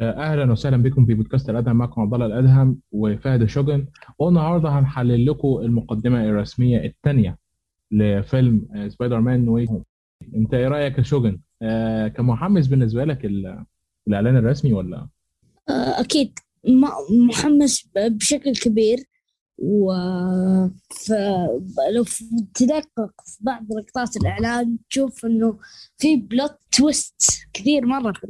[0.00, 1.76] أهلا وسهلا بكم في بودكاست الأدهم.
[1.76, 3.86] معكم عبد الله الأدهم وفهد الشجن
[4.18, 7.38] والنهاردة هنحلل لكم المقدمة الرسمية الثانية
[7.90, 9.84] لفيلم Spider-Man No Way Home.
[10.34, 13.64] أنت إيه رأيك يا شجن آه كان محمس بالنسبة لك ال-
[14.08, 15.08] الإعلان الرسمي ولا؟
[15.68, 16.38] آه، أكيد.
[16.68, 18.98] م- محمس بشكل كبير.
[19.58, 19.92] و
[21.94, 22.04] لو
[22.54, 25.58] تدقق في بعض لقطات الإعلان تشوف إنه
[25.98, 28.24] في plot twist كثير مرة في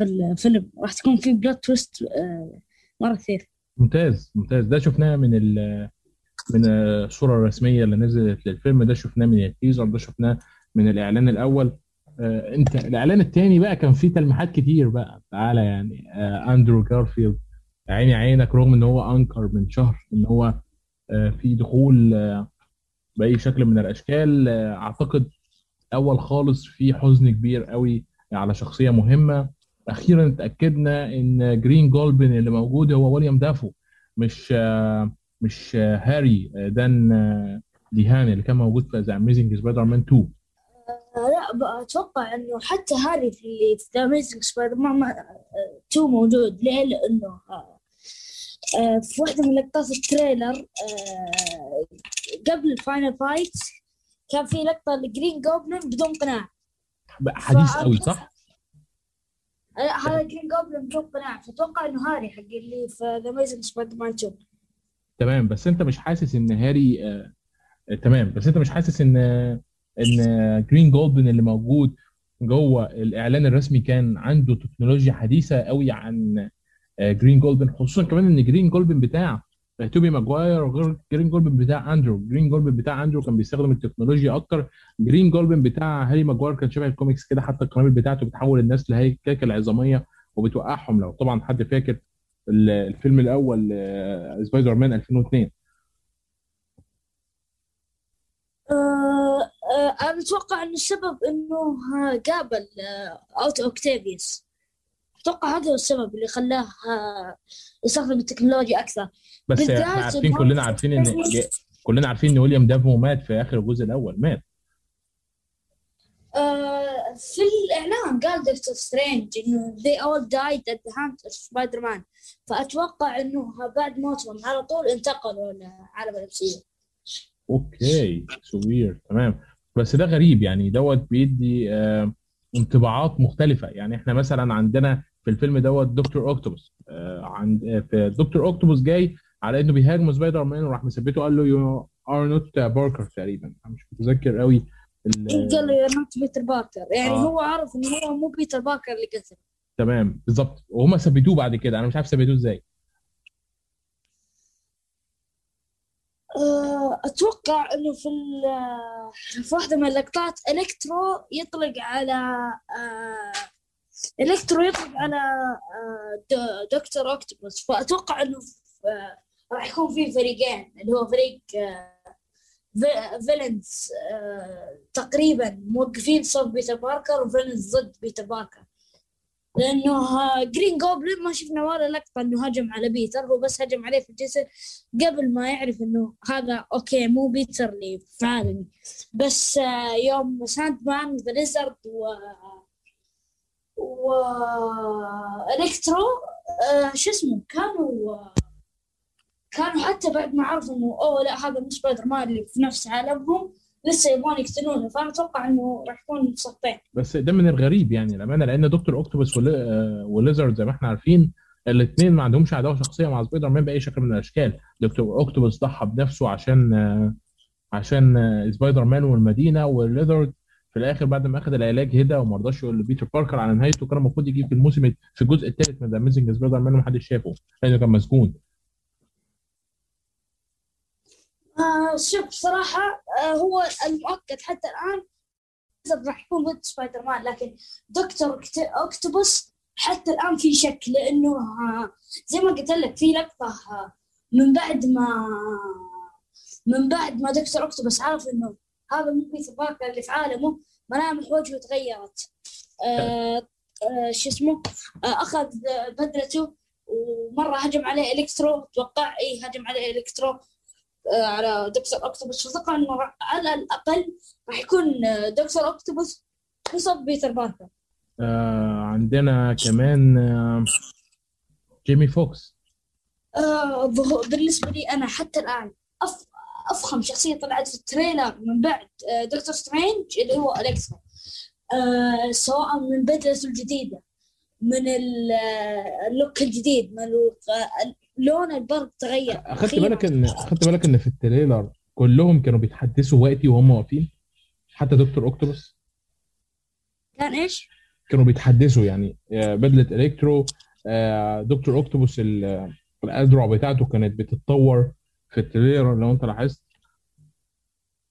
[0.00, 2.58] في الفيلم راح تكون في plot twist آه،
[3.00, 3.48] مرة كثير.
[3.76, 4.64] ممتاز ممتاز.
[4.66, 5.88] ده شفناه من ال
[6.54, 8.82] من الصورة الرسمية اللي نزلت للفيلم.
[8.84, 10.38] ده شفناه من ال teaser ده شفناه
[10.74, 11.76] من الإعلان الأول.
[12.20, 15.22] آه أنت الإعلان الثاني بقى كان فيه تلميحات كتير بقى.
[15.30, 17.38] تعالى يعني آه أندرو جارفيلد.
[17.88, 20.54] عيني عينك رغم إن هو أنكر من شهر إن هو
[21.10, 22.48] آه في دخول آه
[23.16, 25.28] بأي شكل من الأشكال آه أعتقد
[25.94, 29.59] أول خالص في حزن كبير قوي على شخصية مهمة.
[29.90, 33.70] أخيرا اتاكدنا إن جرين جوبلن اللي موجود هو ويليام دافو
[34.16, 39.54] مش آه مش آه هاري آه دان آه ديهان اللي كان موجود في The Amazing
[39.54, 40.28] Spider-Man 2
[41.16, 43.46] آه، لا أتوقع إنه حتى هاري في
[43.94, 45.14] The Amazing Spider-Man
[45.92, 47.80] 2 موجود ليه؟ لأنه آه،
[48.78, 51.86] آه، في واحدة من لقطات ال trailer آه،
[52.50, 53.52] قبل ال final fight
[54.32, 56.48] كان في لقطة لجرين جوبلن بدون قناع
[57.34, 58.29] حديث قوي صح؟
[59.80, 64.08] آه، هذا جرين جوبلن بدون قناع فأتوقع إنه هاري حق اللي في The Amazing Spider-Man
[64.10, 64.32] 2
[65.18, 67.32] تمام بس أنت مش حاسس إن هاري آه
[67.90, 69.16] آه، تمام بس أنت مش حاسس إن
[70.00, 71.94] إن جرين جوبلن اللي موجود
[72.42, 76.48] جوه الإعلان الرسمي كان عنده تكنولوجيا حديثة قوي عن
[77.00, 79.42] جرين جوبلن خصوصا كمان إن جرين جوبلن بتاع
[79.86, 82.18] توبي ماجواير وغير جرين جوبلن بتاع أندرو.
[82.18, 84.66] جرين جوبلن بتاع أندرو كان بيستخدم التكنولوجيا أكتر.
[85.00, 89.52] جرين جوبلن بتاع هاري ماجواير كان شبه الكوميكس كده حتى القنابل بتاعته بتحول الناس لهياكل
[89.52, 90.06] عظمية
[90.36, 91.00] وبتوقعهم.
[91.00, 91.98] لو طبعا حد فاكر
[92.48, 93.68] ال- الفيلم الأول
[94.46, 95.50] سبايدر مان 2002
[98.70, 99.40] آه،
[99.76, 102.66] آه، أنا أتوقع إن السبب آه، قابل
[103.44, 104.44] أوتو أوكتافيوس
[105.20, 106.66] أتوقع هذا هو السبب اللي خلاه
[107.84, 109.08] يستخدم التكنولوجيا أكثر.
[109.48, 111.04] بس إحنا عارفين كلنا عارفين ان
[111.82, 114.44] كلنا عارفين إن ويليام دافو مات في آخر الجزء الأول مات.
[116.36, 122.04] آه، في الإعلان قال دكتور سترينج إنه they all died at the hand of Spider-Man
[122.48, 126.60] فأتوقع إنه بعد موتهم على طول انتقلوا لعالم ال MCU
[127.50, 129.40] okay sure تمام.
[129.76, 132.12] بس ده غريب يعني دوت بيدي آه
[132.56, 133.68] انطباعات مختلفة.
[133.68, 136.74] يعني إحنا مثلا عندنا في الفيلم دوت دكتور أوكتوبوس.
[136.88, 141.36] آه عند آه، في دكتور أوكتوبوس جاي على إنه بيهاجم سبايدر مان وراح مثبته قال
[141.36, 143.54] له you are not باركر تقريبا.
[143.66, 144.64] أنا مش متذكر قوي
[145.06, 147.18] ال- قال له you're not بيتر باركر يعني آه.
[147.18, 149.36] هو عرف إنه هو مو بيتر باركر اللي قتل.
[149.78, 151.78] تمام بالظبط وهم ثبتوه بعد كده.
[151.78, 152.62] أنا مش عارف ثبتوه إزاي.
[156.36, 158.08] آه، أتوقع إنه في
[159.42, 160.96] في واحدة من اللقطات إلكترو
[161.32, 162.14] يطلق على
[164.20, 167.06] إلكترو يطلق على آه، دكتور
[168.22, 168.54] إنه في-
[168.88, 169.18] آه،
[169.52, 171.94] راح يكون في فريقين اللي هو فريق آه،
[172.80, 178.64] في- villains آه، تقريبا موقفين صف بيتر باركر و villains ضد بيتر باركر.
[179.58, 183.86] لأنه آه، جرين جوبلن ما شفنا ولا لقطة إنه هجم على بيتر هو بس هجم
[183.86, 184.44] عليه في الجسر
[185.06, 188.66] قبل ما يعرف إنه هذا okay مو بيتر اللي في عالمي
[189.12, 189.58] بس
[190.04, 192.06] يوم ساند مان the Lizard و
[193.80, 194.12] و
[195.62, 195.96] الكترو
[196.72, 198.16] آه، شو اسمه كانوا
[199.50, 202.86] كانوا حتى بعد ما عرفوا إنه أوه لا هذا مو سبايدر مان اللي في نفس
[202.88, 203.52] عالمهم
[203.88, 204.88] لسه يبغون يقتلونه.
[204.88, 209.36] فأنا أتوقع إنه راح يكون صفين بس ده من الغريب يعني الامانه لأن دكتور أوكتوبوس
[209.36, 211.32] ول- آه، وليزرد زي ما إحنا عارفين
[211.68, 214.58] الاثنين ما عندهمش عداوه شخصية مع سبايدر مان بأي شكل من الأشكال.
[214.80, 217.14] دكتور أوكتوبوس ضحى بنفسه عشان آه،
[217.72, 218.14] عشان
[218.54, 220.32] سبايدر مان والمدينة وليزرد
[220.72, 223.98] في الآخر بعد ما اخذ العلاج هدى وما رضاش يقول لبيتر باركر على نهايته كان
[223.98, 227.88] المفروض يجي في الموسم في الجزء الثالث من The Amazing Spider-Man ومحدش شافه لأنه كان
[227.88, 228.34] مسجون.
[231.58, 235.02] آه شوف صراحة آه هو المؤكد حتى الآن
[236.06, 237.56] راح يكون ضد سبايدر مان لكن
[237.88, 238.40] دكتور
[238.82, 241.92] اوكتوبوس حتى الآن في شك لأنه آه،
[242.26, 243.92] زي ما قلت لك في لقطة آه،
[244.32, 245.26] من بعد ما
[246.66, 248.56] من بعد ما دكتور اوكتوبوس عرف إنه
[248.92, 252.30] هذا بيتر باركر اللي في عالمه ملامح وجهه تغيرت
[252.86, 253.48] آه
[253.82, 254.62] آه شو اسمه؟
[255.04, 255.48] آه أخذ
[255.98, 256.54] بدلته
[256.86, 259.16] ومرة هجم عليه إلكترو أتوقع.
[259.20, 260.30] إي هجم عليه إلكترو
[261.12, 262.86] آه على دكتور اوكتوبوس فاتوقع إنه
[263.20, 264.16] على الأقل
[264.48, 266.24] راح يكون آه، دكتور اوكتوبوس
[266.70, 267.66] في صف بيتر باركر
[268.20, 270.64] آه عندنا كمان آه
[271.86, 272.56] جيمي فوكس.
[273.36, 273.86] آه
[274.30, 275.72] بالنسبة لي أنا حتى الآن
[276.02, 276.26] أف...
[276.70, 280.96] أفخم شخصية طلعت في التريلر من بعد آه دكتور سترينج اللي هو أليكسا
[281.72, 284.00] آه سواء من بدلته الجديدة
[284.62, 289.42] من آه، ال look الجديد من آه، لون البرق تغير.
[289.46, 289.88] أخيراً.
[289.88, 294.10] بالك ان اخدت بالك إن في التريلر كلهم كانوا بيتحدثوا وقتي وهم واقفين؟
[294.74, 295.76] حتى دكتور اوكتوبس
[297.18, 297.68] كان إيش؟
[298.10, 300.46] كانوا بيتحدثوا يعني آه، بدلة الكترو
[300.86, 302.72] آه، دكتور اوكتوبس ال-
[303.04, 304.92] الأذرع بتاعته كانت بتتطور.
[305.30, 306.62] في التريلر لو انت لاحظت؟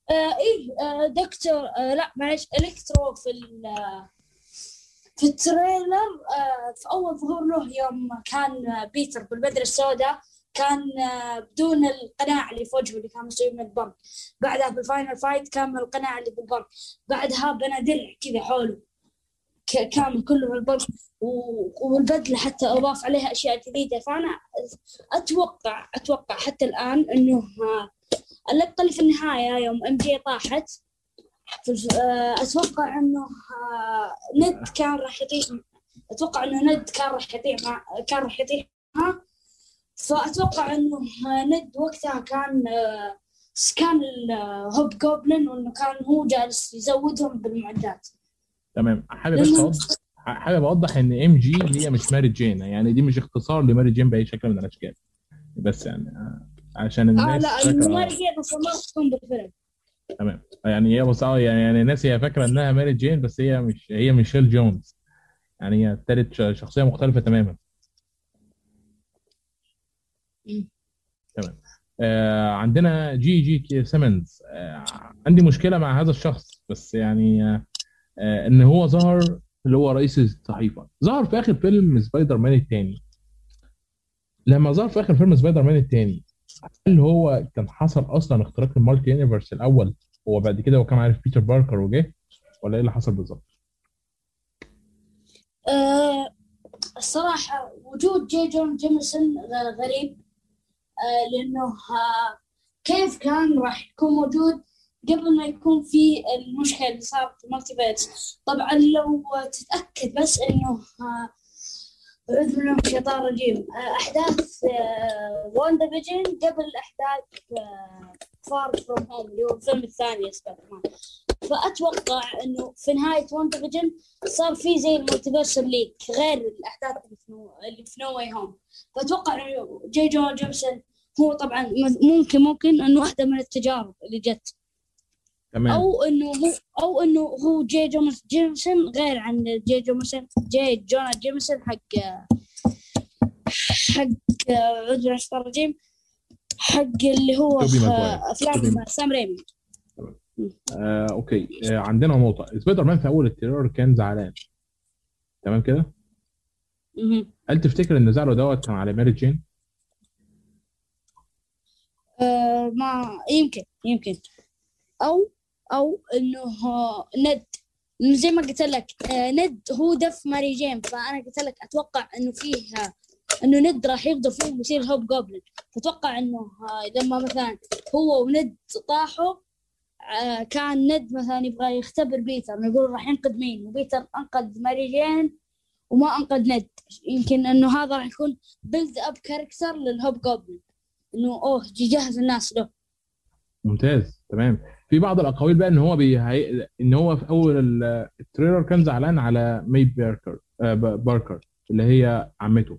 [0.10, 3.30] آه إيه آه دكتور آه لا معلش إلكترو في
[5.18, 8.52] في التريلر آه في أول ظهور له يوم كان
[8.94, 10.20] بيتر بالبدلة السوداء
[10.54, 13.96] كان آه بدون القناع اللي في وجهه اللي كان مسوي من البرق
[14.42, 16.68] بعدها بال final fight كان القناع اللي بالبرق
[17.08, 18.89] بعدها بنى درع كذا حوله.
[19.92, 20.88] كامل كله من البرق
[21.22, 24.00] و- والبدلة حتى أضاف عليها أشياء جديدة.
[24.00, 24.40] فأنا
[25.14, 27.90] أتوقع أتوقع حتى الآن إنه آه،
[28.52, 30.70] اللقطة اللي في النهاية يوم إم جي طاحت
[32.02, 34.12] آه، أتوقع إنه آه،
[34.42, 35.46] ند كان راح يطيح
[36.12, 37.56] أتوقع إنه ند كان راح يطيح
[38.08, 38.66] كان راح يطيح
[38.96, 39.22] معها.
[39.96, 41.00] فأتوقع إنه
[41.46, 42.64] ند وقتها كان
[43.76, 48.08] كان الهوب جوبلن وإنه كان هو جالس يزودهم بالمعدات.
[48.74, 49.04] تمام.
[49.10, 53.18] حابب بس اوضح حابب أوضح إن ام جي هي مش ماري جين يعني دي مش
[53.18, 54.94] اختصار لماري جين بأي شكل من الأشكال.
[55.56, 59.20] بس يعني آه، عشان آه الناس لا فاكرة الممارسة المفروض ما
[60.20, 63.88] بالفيلم يعني هي بص آه، يعني الناس هي فاكرة إنها ماري جين بس هي مش
[63.92, 64.98] هي ميشيل جونز.
[65.62, 67.56] يعني هي تالت شخصية مختلفة تماما.
[71.36, 71.58] تمام.
[72.00, 74.86] آه عندنا جي جي سيمنز آه
[75.28, 77.66] عندي مشكلة مع هذا الشخص بس يعني آه آه
[78.20, 79.20] إن هو ظهر
[79.66, 80.88] اللي هو رئيس الصحيفة.
[81.04, 83.04] ظهر في آخر فيلم سبايدر مان الثاني
[84.48, 86.24] لما ظهر في آخر فيلم سبايدر مان الثاني
[86.88, 89.96] هل هو كان حصل أصلا اختراق ال multi-universe الأول؟
[90.28, 92.14] هو بعد كده هو كان عارف بيتر باركر وجه؟
[92.64, 93.44] ولا إيه اللي حصل بالظبط؟
[95.68, 96.36] آه
[96.98, 99.38] الصراحة وجود جي جون جيمسون
[99.80, 100.18] غريب
[101.00, 102.38] آه لأنه آه
[102.84, 104.64] كيف كان راح يكون موجود؟
[105.08, 111.30] قبل ما يكون في المشكلة اللي صارت في multiverse طبعا لو تتأكد بس إنه آه
[112.30, 117.42] أعوذ بالله من الشيطان الرجيم آه أحداث آه WandaVision قبل أحداث
[118.50, 120.82] Far From Home اللي هو الفيلم الثاني سبايدر مان
[121.50, 123.92] فأتوقع إنه في نهاية WandaVision
[124.26, 128.58] صار في زي ال multiversal leak غير الأحداث اللي في No Way Home
[128.96, 130.82] فأتوقع إنه جي جون جيمسون
[131.22, 134.56] هو طبعا ممكن ممكن إنه واحدة من التجارب اللي جت.
[135.52, 135.74] تمام.
[135.74, 141.10] أو إنه هو أو إنه هو جي جون جيمسون غير عن جي جيمسون جي جون
[141.20, 141.96] جيمسون حق
[143.96, 144.08] حق
[145.14, 145.74] الشيطان الرجيم
[146.58, 147.60] حق اللي هو.
[148.32, 149.36] أفلام سام ريمي.
[150.78, 151.48] آه أوكي.
[151.72, 152.46] آه عندنا نقطة.
[152.60, 154.34] سبايدر مان في أول التريلر كان زعلان؟
[155.42, 155.92] تمام كده؟
[157.50, 159.44] هل تفتكر إن زعله دوت كان على ماري جين؟
[162.22, 164.16] آه، ما يمكن يمكن.
[165.02, 165.32] أو
[165.72, 167.44] أو إنه آه، ند
[168.16, 172.32] زي ما قلت لك آه، ند هو دف ماري جين فأنا قلت لك أتوقع إنه
[172.32, 172.94] فيه آه،
[173.44, 175.42] إنه ند راح يقدر فيه يصير هوب جوبلن
[175.78, 177.58] أتوقع إنه آه، لما مثلا
[177.96, 178.56] هو وند
[178.88, 179.36] طاحوا
[180.22, 182.54] آه، كان ند مثلا يبغى يختبر بيتر.
[182.64, 185.38] يقول راح ينقذ مين؟ وبيتر أنقذ ماري جين
[185.90, 186.68] وما أنقذ ند
[187.08, 190.60] يمكن إنه هذا راح يكون build up character للهوب جوبلن
[191.16, 192.70] إنه أوه يجهز الناس له.
[193.64, 194.19] ممتاز.
[194.30, 194.60] تمام.
[194.90, 196.20] في بعض الأقاويل بقى إن هو بي...
[196.82, 201.40] إن هو في أول ال- التريلر كان زعلان على مي باركر آه باركر
[201.72, 202.78] اللي هي عمته.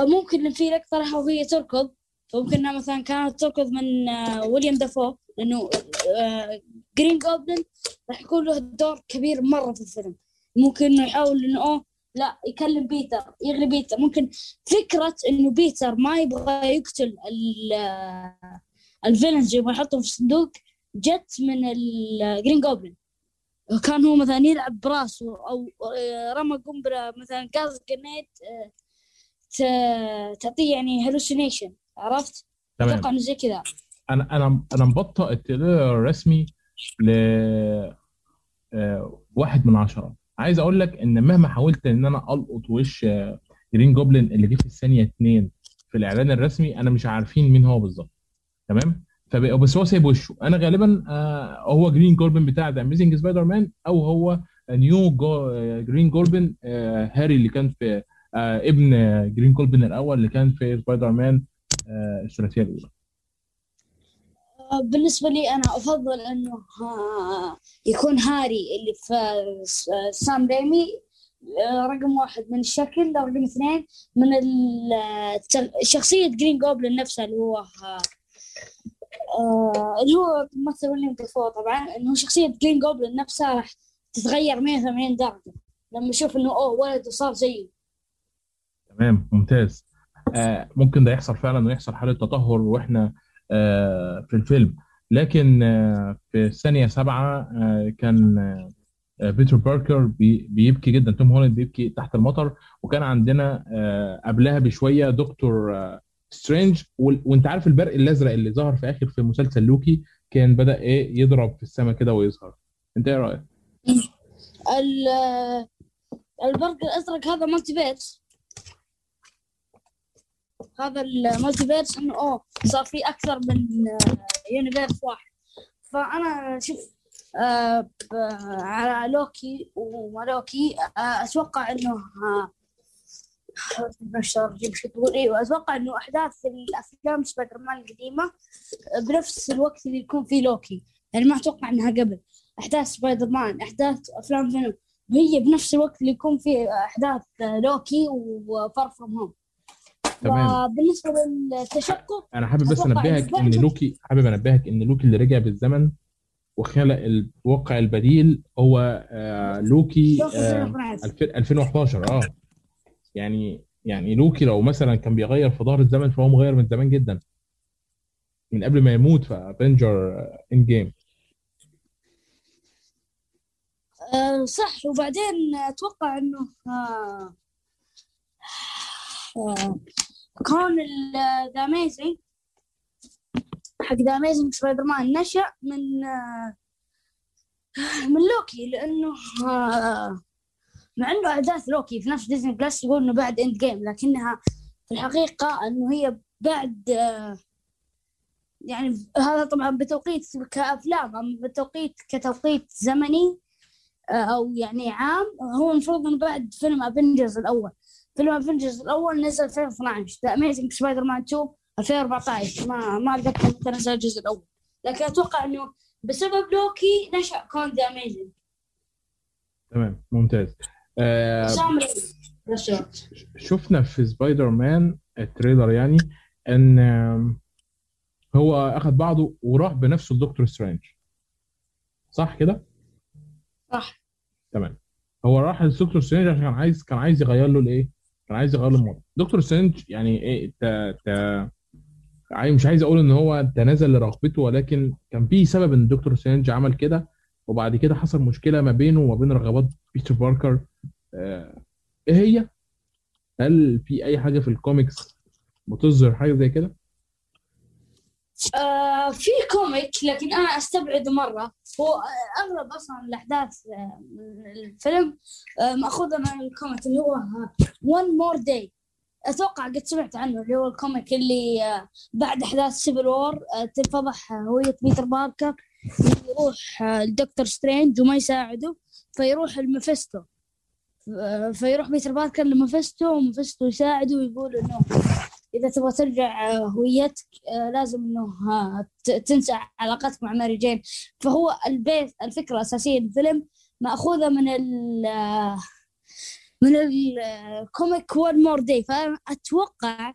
[0.00, 1.90] ممكن إن في لقطة لها وهي تركض.
[2.34, 5.70] ممكن إنها مثلا كانت تركض من آه، ويليام دافو لأنه
[6.98, 7.62] جرين جوبلin
[8.10, 10.14] راح يكون له دور كبير مرة في الفيلم.
[10.56, 11.84] ممكن إنه يحاول إنه أوه
[12.14, 13.96] لا يكلم بيتر يغلي بيتر.
[13.98, 14.28] ممكن
[14.70, 17.16] فكرة إنه بيتر ما يبغى يقتل
[17.74, 18.60] آه،
[19.06, 20.52] ال villains يبغى يحطهم في الصندوق
[20.94, 22.94] جت من الجرين جوبلin
[23.78, 28.28] كان هو مثلا يلعب براسه أو آه، رمى قنبلة مثلا gas grenade
[29.62, 32.46] آه، تعطيه يعني hallucination عرفت؟
[32.78, 32.90] تمام.
[32.90, 33.62] أتوقع إنه زي كذا.
[34.10, 36.46] أنا أنا أنا مبطئ التريلر الرسمي
[37.00, 37.10] ل
[38.74, 40.14] آه، واحد من عشرة.
[40.38, 43.06] عايز أقول لك إن مهما حاولت إن أنا ألقط وش
[43.74, 45.50] جرين جوبلن اللي جه في الثانية اتنين
[45.90, 48.10] في الإعلان الرسمي أنا مش عارفين مين هو بالظبط.
[48.70, 50.36] تمام؟ فب- بس هو سايب وشه.
[50.42, 56.10] أنا غالبا آه، هو Green Goblin بتاع The Amazing Spider-Man أو هو New Go Green
[56.10, 58.02] Goblin آه، هاري اللي كان في
[58.34, 58.90] آه، ابن
[59.34, 61.44] Green Goblin الأول اللي كان في سبايدر مان
[61.88, 62.88] آه، الثلاثية الأولى.
[64.72, 69.14] آه، بالنسبة لي أنا أفضل إنه آه، يكون هاري اللي في
[70.10, 70.86] سام ريمي
[71.70, 73.86] آه، رقم واحد من الشكل رقم اثنين
[74.16, 74.26] من
[75.82, 77.62] شخصية Green Goblin نفسها اللي هو
[79.38, 83.70] آه، اللي هو ممثل ويليام دافو طبعا إنه شخصية Green Goblin نفسها راح
[84.12, 85.42] تتغير 180 درجة.
[85.94, 87.68] لما يشوف إنه أوه ولده صار زيه.
[88.88, 89.86] تمام ممتاز.
[90.34, 93.12] آه، ممكن ده يحصل فعلا ويحصل حالة تطهر وإحنا
[93.50, 94.76] آه، في الفيلم.
[95.10, 98.38] لكن آه، في الثانية سبعة آه، كان
[99.20, 101.12] آه، بيتر باركر بي- بيبكي جدا.
[101.12, 102.54] توم هولاند بيبكي تحت المطر.
[102.82, 108.90] وكان عندنا آه، قبلها بشوية دكتور آه، سترينج وانت عارف البرق الأزرق اللي ظهر في
[108.90, 112.54] آخر في مسلسل لوكي كان بدأ إيه يضرب في السماء كده ويظهر.
[112.96, 113.40] أنت إيه رأيك؟
[114.78, 115.68] ال- آه،
[116.44, 118.22] البرق الأزرق هذا multiverse
[120.80, 123.66] هذا ال multiverse إنه أوه صار في أكثر من
[124.52, 125.30] universe واحد.
[125.92, 126.78] فأنا شوف
[127.40, 127.90] آه
[128.62, 132.52] على لوكي وما لوكي آه أتوقع إنه آه
[134.88, 138.30] تقول أيوه أتوقع إنه أحداث الأفلام سبايدر مان القديمة
[139.08, 140.84] بنفس الوقت اللي يكون فيه لوكي.
[141.12, 142.18] يعني ما أتوقع إنها قبل.
[142.58, 144.72] أحداث سبايدر مان أحداث أفلام Venom
[145.10, 147.22] وهي بنفس الوقت اللي يكون فيه أحداث
[147.64, 148.06] لوكي
[148.46, 149.32] و Far From Home
[150.22, 150.70] تمام.
[150.70, 151.10] وبالنسبة
[151.52, 155.90] للتشقق أنا حابب بس أنبهك إن إن لوكي حابب أنبهك إن لوكي اللي رجع بالزمن
[156.56, 160.64] وخلق الواقع البديل هو آه لوكي آه
[161.04, 162.20] 2000 2011 آه.
[163.14, 167.20] يعني يعني لوكي لو مثلا كان بيغير في ظهر الزمن فهو مغير من زمان جدا
[168.52, 170.92] من قبل ما يموت في Avengers Endgame
[174.44, 174.86] صح.
[174.86, 177.34] وبعدين أتوقع إنه آه
[179.36, 179.80] آه
[180.46, 180.76] كون
[181.54, 182.16] The Amazing
[183.82, 186.56] حق The Amazing Spider-Man نشأ من آه
[188.08, 189.12] من لوكي لأنه
[190.96, 194.40] مع إنه احداث لوكي في نفس Disney Plus يقول إنه بعد Endgame لكنها
[194.88, 197.38] في الحقيقة إنه هي بعد آه
[198.60, 203.38] يعني هذا طبعا بتوقيت كأفلام اما بتوقيت كتوقيت زمني
[204.10, 205.26] أو يعني عام.
[205.60, 207.70] هو المفروض إنه بعد فيلم Avengers الأول.
[208.16, 213.92] فيلم Avengers الأول نزل 2012 The Amazing Spider-Man 2 2014 ما ما أتذكر متى نزل
[213.92, 214.42] الجزء الأول.
[214.84, 218.30] لكن أتوقع إنه بسبب لوكي نشأ كون The Amazing
[219.70, 220.48] تمام ممتاز.
[220.48, 220.79] آه
[223.36, 225.96] شفنا في Spider-Man ال trailer يعني
[226.48, 226.78] إن
[228.34, 230.78] هو أخذ بعضه وراح بنفسه لدكتور سترينج.
[232.10, 232.62] صح كده؟
[233.72, 234.00] صح.
[234.52, 234.76] تمام.
[235.24, 237.88] هو راح لدكتور سترينج عشان كان عايز كان عايز يغير له الايه؟
[238.26, 239.02] كان عايز يغير له الموضوع.
[239.16, 240.64] دكتور سترينج يعني إيه ت...
[241.04, 241.08] ت...
[242.32, 246.50] عاي- مش عايز أقول إن هو تنازل لرغبته ولكن كان في سبب إن دكتور سترينج
[246.50, 247.08] عمل كده
[247.46, 250.52] وبعد كده حصل مشكلة ما بينه وما بين رغبات بيتر باركر.
[250.52, 252.48] آه، إيه هي؟
[253.40, 255.18] هل في أي حاجة في الكوميكس
[255.66, 256.74] بتظهر حاجة زي كده؟
[258.54, 265.18] آه في comic لكن أنا استبعده مرة هو آه، أغلب أصلا الأحداث آه، من الفيلم
[265.60, 267.14] آه مأخوذة من ال comic اللي هو
[267.82, 268.72] One More Day
[269.26, 273.64] أتوقع قد سمعت عنه اللي هو ال comic اللي آه بعد أحداث Civil War آه
[273.64, 275.54] تنفضح هوية بيتر باركر
[276.28, 278.76] يروح آه لدكتور سترينج وما يساعده
[279.12, 280.24] فيروح ل Mephisto آه،
[281.52, 284.80] فيروح بيتر باركر ل Mephisto و Mephisto يساعده ويقول إنه
[285.54, 288.86] إذا تبغى ترجع هويتك آه، لازم إنه آه،
[289.26, 290.82] تنسى علاقتك مع ماري جين.
[291.20, 293.46] فهو البيت الفكرة الاساسيه للفيلم
[293.80, 295.58] مأخوذة من ال آه،
[296.62, 300.12] من ال comic One More Day فانا أتوقع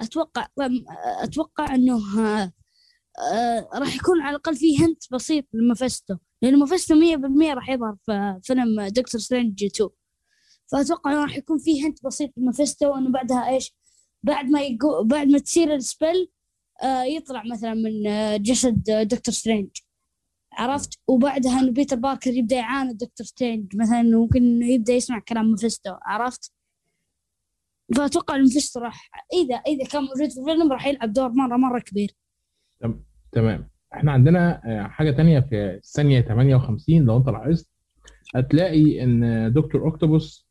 [0.00, 0.46] أتوقع
[1.22, 2.00] أتوقع إنه
[3.74, 8.40] راح يكون على الأقل فيه hint بسيط ل Mephisto لأن Mephisto 100% راح يظهر في
[8.42, 9.90] فيلم دكتور سترينج 2
[10.72, 13.74] فأتوقع راح يكون فيه hint بسيط ل Mephisto إنه بعدها إيش
[14.22, 16.28] بعد ما يقو بعد ما تصير ال spell
[16.82, 19.70] آه يطلع مثلا من آه جسد آه دكتور سترينج
[20.52, 25.50] عرفت؟ وبعدها إنه بيتر باركر يبدأ يعاند دكتور سترينج مثلا ممكن انه يبدأ يسمع كلام
[25.52, 26.52] Mephisto عرفت؟
[27.96, 32.16] فأتوقع Mephisto راح إذا إذا كان موجود في الفيلم راح يلعب دور مرة مرة كبير.
[33.32, 33.70] تمام.
[33.94, 37.68] إحنا عندنا آه، حاجة تانية في الثانية 58 لو أنت لاحظت
[38.34, 40.41] هتلاقي إن دكتور اوكتوبوس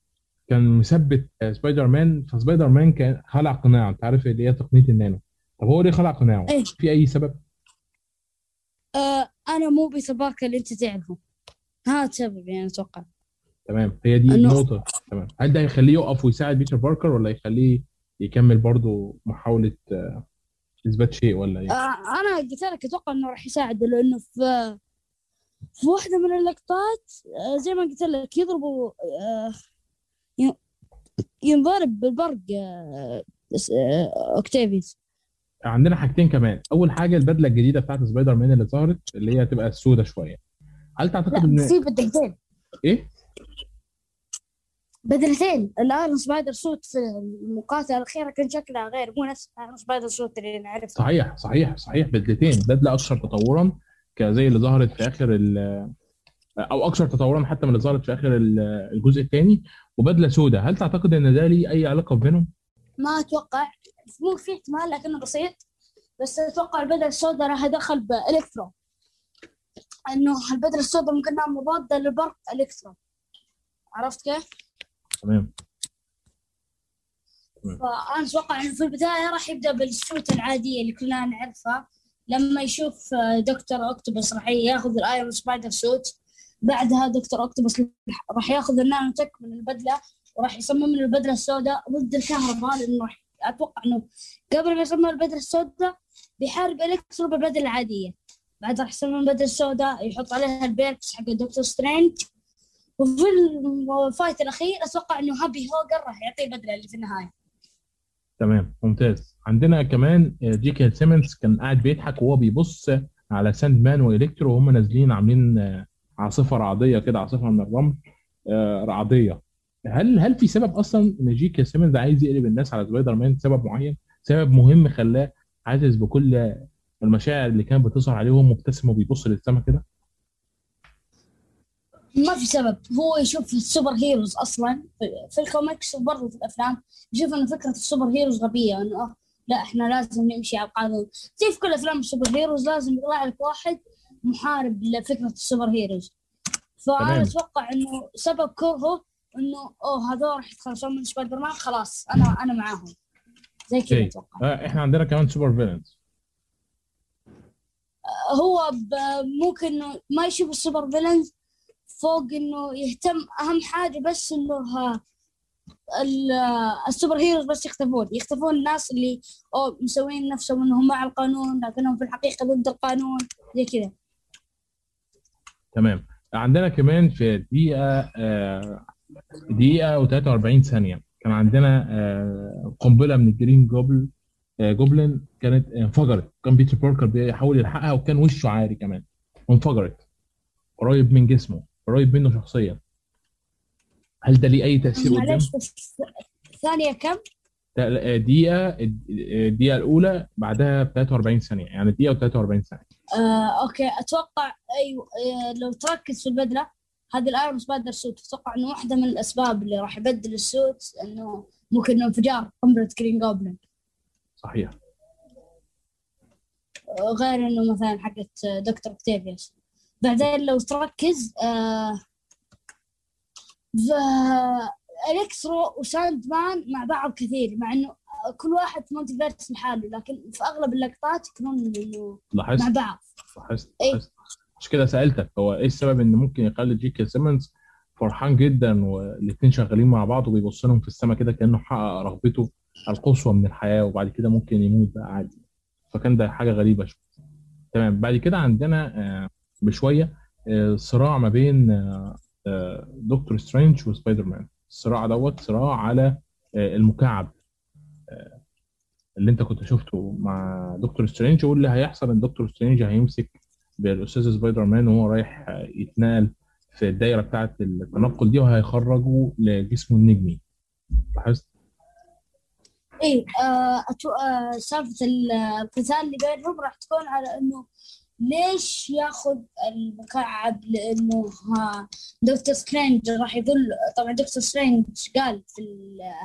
[0.52, 5.20] كان مثبت سبايدر مان فسبايدر مان كان خلع قناع انت عارف اللي هي تقنية النانو.
[5.60, 6.64] طب هو ليه خلع قناعة؟ إيه.
[6.64, 7.36] في أي سبب؟
[8.96, 11.18] آه أنا مو باركر اللي أنت تعرفه.
[11.88, 13.04] هذا السبب يعني أتوقع.
[13.66, 14.00] تمام.
[14.06, 14.84] هي دي النقطة.
[15.12, 15.28] تمام.
[15.40, 17.84] هل ده هيخليه يقف ويساعد بيتر باركر ولا يخليه
[18.20, 20.28] يكمل برضه محاولة آه،
[20.88, 24.78] إثبات شيء ولا إيه؟ آه، أنا قلت لك أتوقع إنه راح يساعده لأنه في
[25.74, 28.92] في واحدة من اللقطات آه، زي ما قلت لك يضربوا
[29.22, 29.54] آه،
[31.44, 33.24] ينضرب بالبرق آه،
[33.78, 34.98] آه، اوكتافيوس
[35.66, 36.62] عندنا حاجتين كمان.
[36.72, 40.36] أول حاجة البدلة الجديدة بتاعت سبايدر مان اللي ظهرت اللي هي هتبقى السوداء شوية.
[41.00, 42.36] هل تعتقد لا إن في بدلتين.
[42.86, 43.08] إيه؟
[45.04, 45.74] بدلتين.
[45.80, 46.98] ال Iron Spider suit في
[47.44, 50.88] المقاتله الأخيرة كان شكلها غير مو نفس ال Iron Spider suit اللي نعرفه.
[50.88, 52.08] صحيح صحيح صحيح.
[52.08, 52.52] بدلتين.
[52.70, 53.72] بدلة أكثر تطورا
[54.16, 55.40] كزي اللي ظهرت في آخر
[56.60, 58.60] أو أكثر تطورا حتى من اللي ظهرت في آخر ال-
[58.94, 59.64] الجزء الثاني.
[59.98, 60.62] وبدلة سوداء.
[60.62, 62.48] هل تعتقد إن ده ليه أي علاقة بينهم
[62.98, 63.72] ما أتوقع.
[64.22, 65.54] مو في احتمال لكنه بسيط.
[66.22, 68.72] بس أتوقع البدلة السوداء راح دخل بإلكترو.
[70.10, 72.96] إنه البدله السوداء ممكن إنها مضادة للبرق إلكترو.
[73.94, 74.48] عرفت كيف؟
[75.22, 75.54] تمام.
[77.64, 81.88] فأنا أتوقع إنه في البداية راح يبدأ بالسوت العادية اللي كلنا نعرفها.
[82.28, 82.96] لما يشوف
[83.40, 86.21] دكتور اوكتوبس راح ياخذ ال Iron Spider suit.
[86.62, 87.82] بعدها دكتور اوكتوبس
[88.32, 90.02] راح ياخذ ال nano tech من البدلة
[90.36, 94.04] وراح يصمم له البدلة السوداء ضد الكهرباء لأنه راح- أتوقع إنه
[94.54, 95.98] قبل ما يصمم البدلة السوداء
[96.40, 98.12] بيحارب إلكترو بالبدلة العادية.
[98.62, 102.12] بعد راح يصمم البدلة السوداء يحط عليها ال perks حق دكتور سترينج.
[102.98, 103.24] وفي
[104.08, 107.32] ال fight الأخير أتوقع إنه هابي هوجر راح يعطيه البدلة اللي في النهاية.
[108.40, 109.36] تمام ممتاز.
[109.48, 112.90] عندنا كمان جيكي سيمنز كان قاعد بيضحك وهو بيبص
[113.32, 115.56] على ساند مان وإلكترو وهم نازلين عاملين
[116.22, 117.94] عاصفة رعدية كده عاصفة من الرمل
[118.50, 119.42] آه، رعدية.
[119.88, 123.66] هل هل في سبب أصلا إن جيكي سيمنز عايز يقلب الناس على سبايدر مان؟ سبب
[123.66, 125.32] معين؟ سبب مهم خلاه
[125.66, 126.56] حاسس بكل
[127.04, 129.86] المشاعر اللي كانت بتظهر عليه وهو مبتسم وبيبص للسما كده؟
[132.16, 132.78] ما في سبب.
[133.00, 134.84] هو يشوف ال superheroes أصلا
[135.36, 139.16] في, الكوميكس وبرضه في الأفلام يشوف إنه فكرة ال superheroes غبية إنه آه،
[139.48, 141.06] لا إحنا لازم نمشي على القانون.
[141.36, 143.80] زي في كل أفلام ال superheroes لازم يطلع لك واحد
[144.24, 146.14] محارب لفكرة ال superheroes.
[146.78, 149.04] فأنا أتوقع إنه سبب كرهه
[149.40, 152.96] إنه أوه هذول راح يتخلصون من سبايدر مان خلاص أنا أنا معاهم.
[153.68, 154.06] زي كذا.
[154.08, 154.40] أتوقع.
[154.44, 155.98] آه، إحنا عندنا كمان سوبر فيلنز.
[158.42, 161.34] هو ب- ممكن إنه ما يشوف ال super villains
[162.02, 163.18] فوق إنه يهتم.
[163.42, 164.56] أهم حاجة بس إنه
[166.02, 166.32] ال-
[166.88, 168.10] ال superheroes بس يختفون.
[168.14, 169.22] يختفون الناس اللي
[169.56, 173.18] أو مسوين نفسهم إنهم مع القانون لكنهم في الحقيقة ضد القانون
[173.56, 173.92] زي كذا.
[175.74, 176.06] تمام.
[176.34, 178.86] عندنا كمان في دقيقة آه،
[179.50, 181.02] دقيقة و43 ثانية.
[181.20, 184.08] كان عندنا آه، قنبلة من ال Green Gobl
[184.60, 186.32] آه، Goblin كانت انفجرت.
[186.46, 189.04] كان بيتر باركر بيحاول يلحقها وكان وشه عاري كمان.
[189.48, 190.08] وانفجرت
[190.78, 192.78] قريب من جسمه قريب منه شخصيا.
[194.24, 195.98] هل ده ليه أي تأثير قدام؟ معلش بس
[196.62, 197.16] ثانية كم؟
[198.18, 198.78] دقيقة
[199.10, 201.66] الدقيقة الأولى بعدها 43 ثانية.
[201.66, 202.91] يعني دقيقة و43 ثانية.
[203.16, 206.72] آه، أوكي أتوقع أيوه آه، لو تركز في البدلة
[207.14, 210.84] هذه ال Iron Spider suit أتوقع إنه واحدة من الأسباب اللي راح يبدل ال suit
[211.04, 213.56] إنه ممكن انه انفجار قنبله Green Goblin
[214.36, 214.70] صحيح.
[217.20, 219.54] غير إنه مثلا حقت دكتور اوكتافيوس
[220.02, 222.00] بعدين لو تركز آه
[225.12, 227.96] الكترو وساند مان مع بعض كثير مع إنه
[228.38, 232.60] كل واحد في multiverse لحاله لكن في أغلب اللقطات يكونون إنه مع بعض.
[233.38, 233.94] لاحظت؟ إيه.
[233.94, 234.12] لاحظت.
[234.60, 237.54] عشان كده سألتك هو إيه السبب إن ممكن يخلي جيكي سيمنز
[238.00, 242.50] فرحان جدا والاتنين شغالين مع بعض وبيبص لهم في السما كده كأنه حقق رغبته
[242.90, 245.42] القصوى من الحياة وبعد كده ممكن يموت بقى عادي.
[245.94, 247.02] فكان ده حاجة غريبة شوية.
[247.74, 248.00] تمام.
[248.00, 249.30] بعد كده عندنا آه،
[249.62, 250.14] بشوية
[250.48, 251.72] آه، صراع ما بين
[252.48, 254.48] آه، دكتور سترينج وسبايدر مان.
[254.70, 256.18] الصراع دوت صراع على
[256.56, 257.32] المكعب.
[259.22, 263.30] اللي انت كنت شفته مع دكتور سترينج واللي هيحصل ان دكتور سترينج هيمسك
[263.80, 266.32] بالأستاذ سبايدر مان وهو رايح يتنقل
[266.78, 270.40] في الدايرة بتاعه التنقل دي وهيخرجه لجسمه النجمي
[271.16, 271.48] لاحظت
[273.04, 273.84] اي آه.
[274.24, 277.66] آه سالفة ال- القتال اللي بينهم راح تكون على إنه
[278.20, 279.38] ليش ياخذ
[279.72, 281.26] المكعب لإنه
[282.22, 285.62] دكتور سترينج راح يظل طبعا دكتور سترينج قال في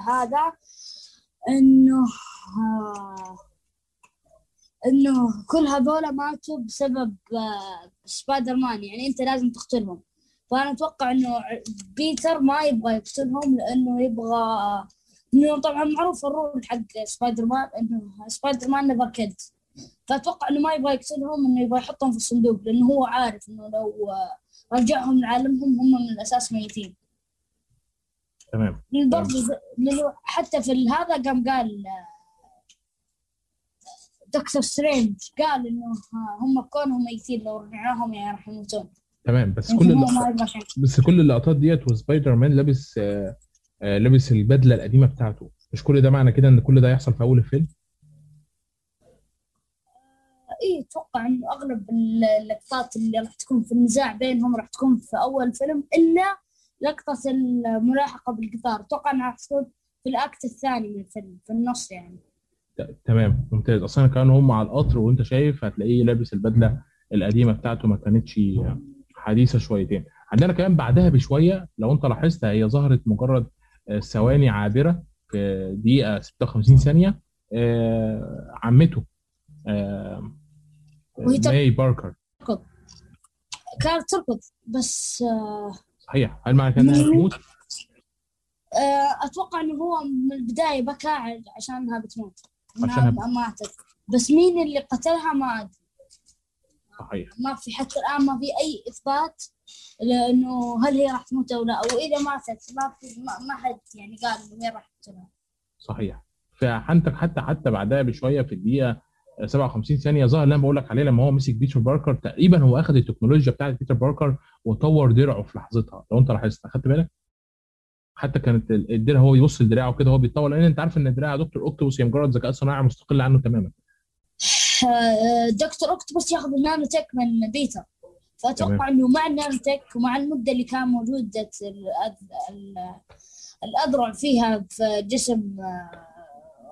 [0.09, 0.52] هذا
[1.48, 2.04] إنه
[4.87, 10.02] إنه كل هذول ماتوا بسبب آه، سبايدر مان يعني أنت لازم تقتلهم.
[10.50, 11.28] فأنا أتوقع إنه
[11.96, 14.44] بيتر ما يبغى يقتلهم لأنه يبغى
[15.35, 19.35] إنه طبعا معروف ال rule حق سبايدر مان إنه سبايدر مان never killed
[20.09, 24.11] فأتوقع إنه ما يبغى يقتلهم إنه يبغى يحطهم في الصندوق لأنه هو عارف إنه لو
[24.11, 27.05] آه، رجعهم لعالمهم هم من الأساس ميتين.
[28.52, 28.82] تمام.
[29.12, 29.59] برضه
[30.22, 32.16] حتى في هذا قام قال آه،
[34.26, 35.87] دكتور سترينج قال إنه
[36.40, 38.90] هم كونهم ميتين لو رجعناهم يعني راح يموتون.
[39.24, 39.54] تمام.
[39.54, 40.66] بس يعني كل اللقطات.
[40.78, 43.37] بس كل اللقطات ديت وسبايدر مان لابس آه،
[43.82, 45.50] آه، لابس البدلة القديمة بتاعته.
[45.72, 47.68] مش كل ده معنى كده إن كل ده يحصل في أول الفيلم؟
[50.62, 55.52] اي أتوقع إنه أغلب اللقطات اللي راح تكون في النزاع بينهم راح تكون في أول
[55.54, 56.38] فيلم إلا
[56.80, 58.80] لقطة الملاحقة بالقطار.
[58.80, 59.64] أتوقع إنها راح تكون
[60.04, 62.18] في الأكت الثاني من الفيلم في النص يعني.
[63.04, 63.82] تمام ممتاز.
[63.82, 66.82] أصلا كانوا هم على القطر وأنت شايف هتلاقيه لابس البدلة
[67.14, 68.40] القديمة بتاعته ما كانتش
[69.16, 70.04] حديثة شويتين.
[70.32, 73.46] عندنا كمان بعدها بشوية لو أنت لاحظت هي ظهرت مجرد
[73.88, 77.20] آه، ثواني عابرة في دقيقة 56 ثانية.
[77.52, 79.04] آه، عمته
[79.66, 80.32] آه،
[81.46, 82.14] ماي باركر.
[83.82, 85.24] كانت تركض بس
[86.08, 86.40] صحيح.
[86.46, 87.34] هل معنى كده انها تموت؟
[88.74, 91.08] آه، أتوقع إنه هو من البداية بكى
[91.56, 92.40] عشانها بتموت.
[92.76, 93.74] انها عشانها ما- ماتت.
[94.14, 95.70] بس مين اللي قتلها ما أدري.
[96.98, 97.28] صحيح.
[97.38, 99.44] ما في حتى الآن ما في أي إثبات
[100.00, 101.74] لأنه هل هي راح تموت أو لا.
[101.74, 105.28] أو إذا ماتت ما في ما, حد يعني قال إنه هي راح تقتلها.
[105.78, 106.22] صحيح.
[106.60, 109.02] فعندك حتى حتى بعدها بشوية في الدقيقة
[109.44, 112.79] 57 ثانية ظهر اللي أنا بقول لك عليه لما هو مسك بيتر باركر تقريبا هو
[112.81, 116.05] اخذ التكنولوجيا بتاعت بيتر باركر وطور درعه في لحظتها.
[116.12, 117.11] لو أنت لاحظت أخدت بالك؟
[118.14, 121.37] حتى كانت ال- الدرع هو يبص لدراعه كده هو بيتطور لأن أنت عارف إن دراع
[121.37, 123.70] دكتور أوكتوبوس هي مجرد ذكاء صناعي مستقل عنه تماما.
[124.85, 127.81] آه، دكتور أوكتوبوس ياخذ ال nano tech من بيتر
[128.42, 131.51] فأتوقع إنه مع ال nano tech ومع المدة اللي كان موجودة
[133.64, 136.05] الأذرع فيها في جسم آه،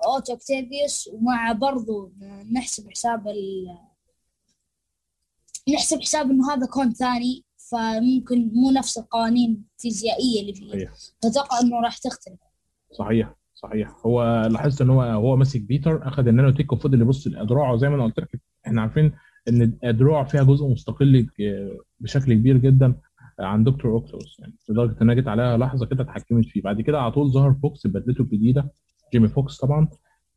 [0.05, 2.13] أوتو أوكتافيوس ومع برضو
[2.53, 3.67] نحسب حساب ال
[5.73, 10.69] نحسب حساب إنه هذا كون ثاني فممكن مو نفس القوانين الفيزيائية اللي فيه.
[10.69, 10.91] صحيح.
[11.23, 12.39] فاتوقع إنه راح تختلف.
[12.91, 13.95] صحيح صحيح.
[14.05, 17.89] هو لاحظت ان هو هو ماسك بيتر أخذ ال nano tech وفضل يبص لاذرعه زي
[17.89, 19.11] ما أنا قلت لك إحنا عارفين
[19.47, 21.27] إن الاذرع فيها جزء مستقل
[21.99, 22.95] بشكل كبير جدا
[23.39, 26.61] عن دكتور اوكتوبوس يعني لدرجة إنها جت عليها لحظة كده اتحكمت فيه.
[26.61, 28.71] بعد كده على طول ظهر فوكس ببدلته الجديده
[29.13, 29.87] جيمي فوكس طبعا.